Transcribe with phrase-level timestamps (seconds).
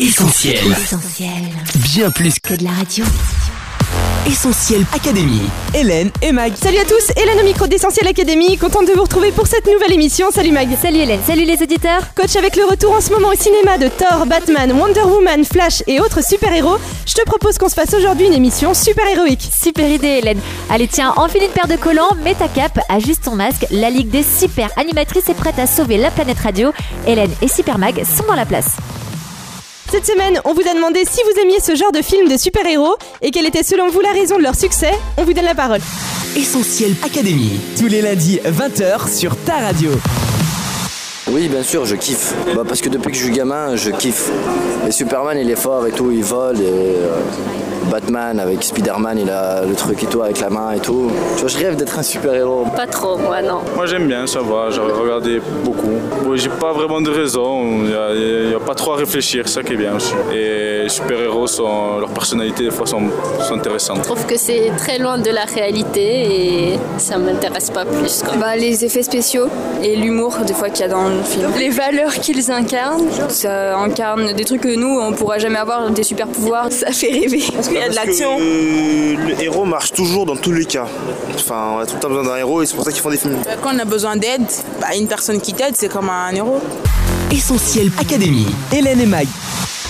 [0.00, 0.60] Essentiel.
[0.70, 1.32] Essentiel.
[1.74, 3.04] Bien plus Que de la radio.
[4.28, 5.42] Essentiel Académie.
[5.74, 6.52] Hélène et Mag.
[6.54, 9.92] Salut à tous, Hélène au micro d'Essentiel Académie, contente de vous retrouver pour cette nouvelle
[9.92, 10.30] émission.
[10.30, 10.68] Salut Mag.
[10.80, 12.14] Salut Hélène, salut les auditeurs.
[12.14, 15.82] Coach avec le retour en ce moment au cinéma de Thor, Batman, Wonder Woman, Flash
[15.88, 19.50] et autres super-héros, je te propose qu'on se fasse aujourd'hui une émission super-héroïque.
[19.52, 20.40] Super idée Hélène.
[20.70, 23.66] Allez tiens, enfile une paire de collants, mets ta cape, ajuste ton masque.
[23.72, 26.72] La Ligue des super animatrices est prête à sauver la planète radio.
[27.04, 28.76] Hélène et Super Mag sont dans la place.
[29.90, 32.96] Cette semaine, on vous a demandé si vous aimiez ce genre de film de super-héros
[33.22, 34.92] et quelle était selon vous la raison de leur succès.
[35.16, 35.80] On vous donne la parole.
[36.36, 37.58] Essentiel Académie.
[37.78, 39.90] Tous les lundis 20h sur ta radio.
[41.30, 42.34] Oui, bien sûr, je kiffe.
[42.54, 44.30] Bah, parce que depuis que je suis gamin, je kiffe.
[44.86, 46.60] Et Superman, il est fort et tout, il vole.
[46.60, 47.18] Et euh,
[47.90, 51.10] Batman avec Spider-Man, il a le truc et tout avec la main et tout.
[51.34, 52.66] Tu vois, je rêve d'être un super-héros.
[52.76, 53.60] Pas trop, moi non.
[53.74, 55.98] Moi j'aime bien, ça va, j'ai regardé beaucoup.
[56.24, 59.48] Bon, j'ai pas vraiment de raison, il n'y a, y a pas trop à réfléchir,
[59.48, 60.12] ça qui est bien aussi.
[60.30, 63.00] Et les super-héros, sont, leurs personnalités des fois sont,
[63.40, 64.00] sont intéressantes.
[64.00, 68.22] Je trouve que c'est très loin de la réalité et ça m'intéresse pas plus.
[68.22, 68.36] quoi.
[68.36, 69.46] Bah, les effets spéciaux
[69.82, 71.50] et l'humour des fois qu'il y a dans le film.
[71.58, 76.02] Les valeurs qu'ils incarnent, ça incarne des trucs que nous on pourra jamais avoir, des
[76.02, 77.42] super pouvoirs, ça fait rêver.
[77.54, 78.36] Parce qu'il y a de l'action.
[78.36, 80.88] que, euh, le héros marche toujours dans tous les cas.
[81.36, 83.08] Enfin, on a tout le temps besoin d'un héros et c'est pour ça qu'ils font
[83.08, 83.38] des films.
[83.62, 84.44] Quand on a besoin d'aide,
[84.78, 86.60] bah, une personne qui t'aide, c'est comme un héros.
[87.30, 88.46] Essentiel Académie.
[88.72, 89.26] Hélène et Mag.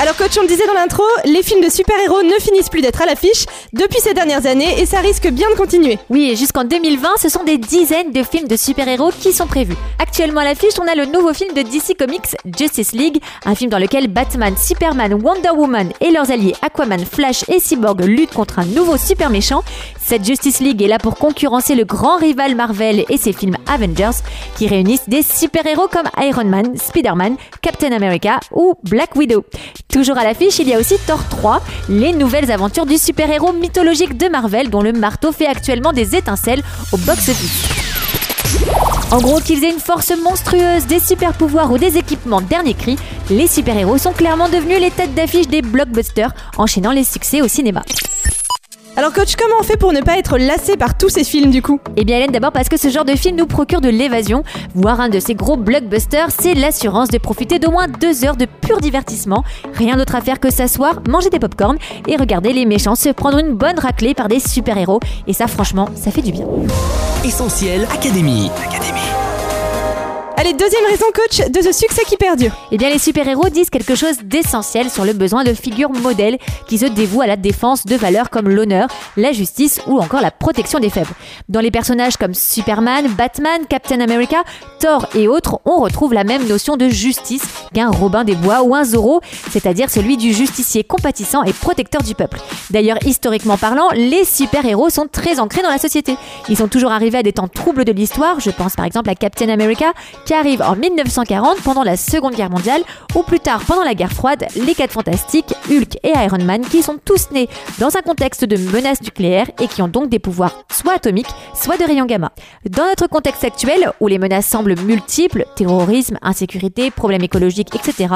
[0.00, 3.00] Alors coach, on le disait dans l'intro, les films de super-héros ne finissent plus d'être
[3.00, 5.98] à l'affiche depuis ces dernières années et ça risque bien de continuer.
[6.10, 9.76] Oui, et jusqu'en 2020, ce sont des dizaines de films de super-héros qui sont prévus.
[10.00, 13.70] Actuellement à l'affiche, on a le nouveau film de DC Comics, Justice League, un film
[13.70, 18.58] dans lequel Batman, Superman, Wonder Woman et leurs alliés Aquaman, Flash et Cyborg luttent contre
[18.58, 19.62] un nouveau super méchant.
[20.06, 24.18] Cette Justice League est là pour concurrencer le grand rival Marvel et ses films Avengers,
[24.54, 29.46] qui réunissent des super-héros comme Iron Man, Spider-Man, Captain America ou Black Widow.
[29.88, 34.18] Toujours à l'affiche, il y a aussi Thor 3, les nouvelles aventures du super-héros mythologique
[34.18, 37.64] de Marvel dont le marteau fait actuellement des étincelles au box-office.
[39.10, 42.96] En gros, qu'ils aient une force monstrueuse, des super pouvoirs ou des équipements dernier cri,
[43.30, 47.82] les super-héros sont clairement devenus les têtes d'affiche des blockbusters, enchaînant les succès au cinéma.
[48.96, 51.62] Alors coach, comment on fait pour ne pas être lassé par tous ces films du
[51.62, 51.80] coup?
[51.96, 54.44] Eh bien Hélène, d'abord parce que ce genre de film nous procure de l'évasion.
[54.76, 58.46] Voir un de ces gros blockbusters, c'est l'assurance de profiter d'au moins deux heures de
[58.46, 59.42] pur divertissement.
[59.74, 63.38] Rien d'autre à faire que s'asseoir, manger des popcorn et regarder les méchants se prendre
[63.38, 65.00] une bonne raclée par des super-héros.
[65.26, 66.46] Et ça franchement, ça fait du bien.
[67.24, 68.50] Essentiel Académie.
[70.36, 72.50] Allez, deuxième raison coach de ce succès qui perdure.
[72.72, 76.76] Eh bien, les super-héros disent quelque chose d'essentiel sur le besoin de figures modèles qui
[76.76, 80.80] se dévouent à la défense de valeurs comme l'honneur, la justice ou encore la protection
[80.80, 81.12] des faibles.
[81.48, 84.42] Dans les personnages comme Superman, Batman, Captain America,
[84.80, 88.74] Thor et autres, on retrouve la même notion de justice qu'un Robin des Bois ou
[88.74, 92.40] un Zorro, c'est-à-dire celui du justicier compatissant et protecteur du peuple.
[92.70, 96.16] D'ailleurs, historiquement parlant, les super-héros sont très ancrés dans la société.
[96.48, 99.14] Ils sont toujours arrivés à des temps troubles de l'histoire, je pense par exemple à
[99.14, 99.92] Captain America,
[100.24, 102.82] qui arrive en 1940 pendant la Seconde Guerre mondiale,
[103.14, 106.82] ou plus tard pendant la guerre froide, les 4 fantastiques, Hulk et Iron Man, qui
[106.82, 110.64] sont tous nés dans un contexte de menace nucléaire et qui ont donc des pouvoirs
[110.70, 112.32] soit atomiques, soit de rayons gamma.
[112.68, 118.14] Dans notre contexte actuel, où les menaces semblent multiples, terrorisme, insécurité, problèmes écologiques, etc.,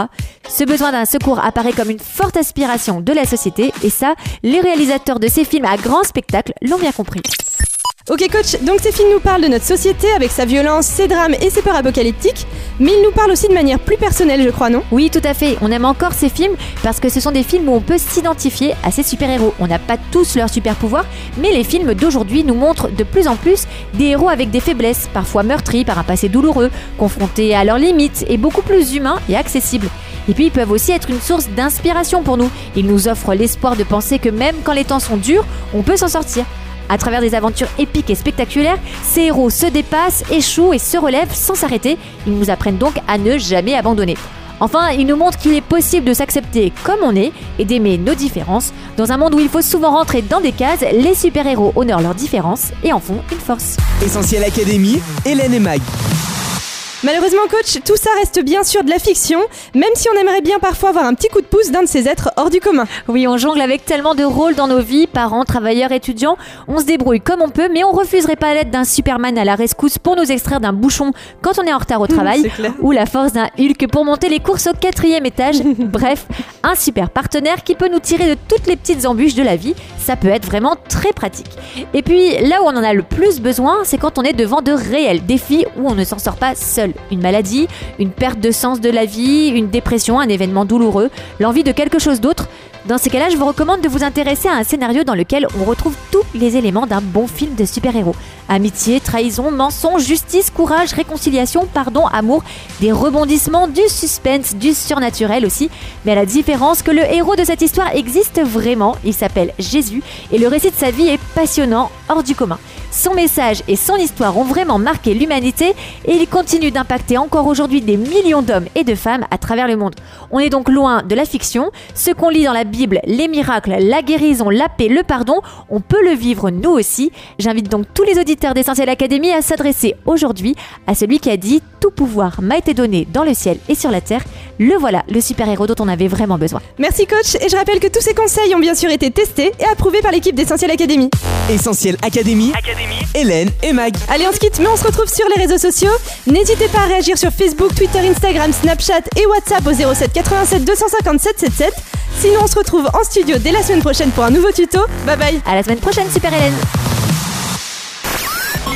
[0.49, 4.61] ce besoin d'un secours apparaît comme une forte aspiration de la société, et ça, les
[4.61, 7.23] réalisateurs de ces films à grand spectacle l'ont bien compris.
[8.11, 11.35] Ok coach, donc ces films nous parlent de notre société avec sa violence, ses drames
[11.43, 12.47] et ses peurs apocalyptiques,
[12.81, 14.83] mais ils nous parlent aussi de manière plus personnelle je crois, non?
[14.91, 15.59] Oui, tout à fait.
[15.61, 18.73] On aime encore ces films parce que ce sont des films où on peut s'identifier
[18.83, 19.53] à ces super-héros.
[19.61, 21.05] On n'a pas tous leurs super-pouvoirs,
[21.37, 25.11] mais les films d'aujourd'hui nous montrent de plus en plus des héros avec des faiblesses,
[25.13, 29.37] parfois meurtris par un passé douloureux, confrontés à leurs limites et beaucoup plus humains et
[29.37, 29.91] accessibles.
[30.31, 32.51] Et puis ils peuvent aussi être une source d'inspiration pour nous.
[32.75, 35.45] Ils nous offrent l'espoir de penser que même quand les temps sont durs,
[35.75, 36.47] on peut s'en sortir.
[36.89, 41.35] À travers des aventures épiques et spectaculaires, ces héros se dépassent, échouent et se relèvent
[41.35, 41.99] sans s'arrêter.
[42.27, 44.17] Ils nous apprennent donc à ne jamais abandonner.
[44.61, 48.15] Enfin, ils nous montrent qu'il est possible de s'accepter comme on est et d'aimer nos
[48.15, 48.73] différences.
[48.97, 52.15] Dans un monde où il faut souvent rentrer dans des cases, les super-héros honorent leurs
[52.15, 53.77] différences et en font une force.
[54.05, 55.01] Essentiel Académie.
[55.25, 55.81] Hélène et Mag.
[57.05, 59.39] Malheureusement coach, tout ça reste bien sûr de la fiction,
[59.73, 62.09] même si on aimerait bien parfois avoir un petit coup de pouce d'un de ces
[62.09, 62.87] êtres hors du commun.
[63.07, 66.37] Oui, on jongle avec tellement de rôles dans nos vies, parents, travailleurs, étudiants.
[66.67, 69.55] On se débrouille comme on peut, mais on refuserait pas l'aide d'un Superman à la
[69.55, 72.51] rescousse pour nous extraire d'un bouchon quand on est en retard au travail,
[72.81, 75.63] ou la force d'un Hulk pour monter les courses au quatrième étage.
[75.79, 76.27] Bref,
[76.65, 79.77] un super partenaire qui peut nous tirer de toutes les petites embûches de la vie
[80.09, 81.51] ça peut être vraiment très pratique.
[81.93, 84.63] Et puis là où on en a le plus besoin, c'est quand on est devant
[84.63, 86.95] de réels défis où on ne s'en sort pas seul.
[87.13, 87.69] Une maladie,
[87.99, 91.11] une perte de sens de la vie, une dépression, un événement douloureux,
[91.41, 92.49] l'envie de quelque chose d'autre.
[92.87, 95.65] Dans ces cas-là, je vous recommande de vous intéresser à un scénario dans lequel on
[95.65, 98.15] retrouve tous les éléments d'un bon film de super-héros.
[98.49, 102.43] Amitié, trahison, mensonge, justice, courage, réconciliation, pardon, amour,
[102.81, 105.71] des rebondissements, du suspense, du surnaturel aussi.
[106.05, 110.03] Mais à la différence que le héros de cette histoire existe vraiment, il s'appelle Jésus
[110.33, 112.59] et le récit de sa vie est passionnant, hors du commun.
[112.91, 115.75] Son message et son histoire ont vraiment marqué l'humanité
[116.07, 119.77] et il continue d'impacter encore aujourd'hui des millions d'hommes et de femmes à travers le
[119.77, 119.95] monde.
[120.31, 121.71] On est donc loin de la fiction.
[121.95, 125.81] Ce qu'on lit dans la Bible, les miracles, la guérison, la paix, le pardon, on
[125.81, 127.13] peut le vivre nous aussi.
[127.39, 130.55] J'invite donc tous les auditeurs d'Essentiel Academy à s'adresser aujourd'hui
[130.87, 133.91] à celui qui a dit Tout pouvoir m'a été donné dans le ciel et sur
[133.91, 134.23] la terre.
[134.59, 136.61] Le voilà, le super-héros dont on avait vraiment besoin.
[136.79, 139.65] Merci coach et je rappelle que tous ces conseils ont bien sûr été testés et
[139.65, 141.11] approuvés par l'équipe d'Essentiel Academy.
[141.51, 142.53] Essentiel Académie,
[143.15, 143.95] Hélène et Mag.
[144.09, 145.93] Allez, on se quitte, mais on se retrouve sur les réseaux sociaux.
[146.27, 151.19] N'hésitez pas à réagir sur Facebook, Twitter, Instagram, Snapchat et WhatsApp au 07 87 257
[151.39, 151.73] 77.
[152.21, 154.81] Sinon, on se retrouve en studio dès la semaine prochaine pour un nouveau tuto.
[155.07, 155.41] Bye bye.
[155.47, 156.55] À la semaine prochaine, super Hélène.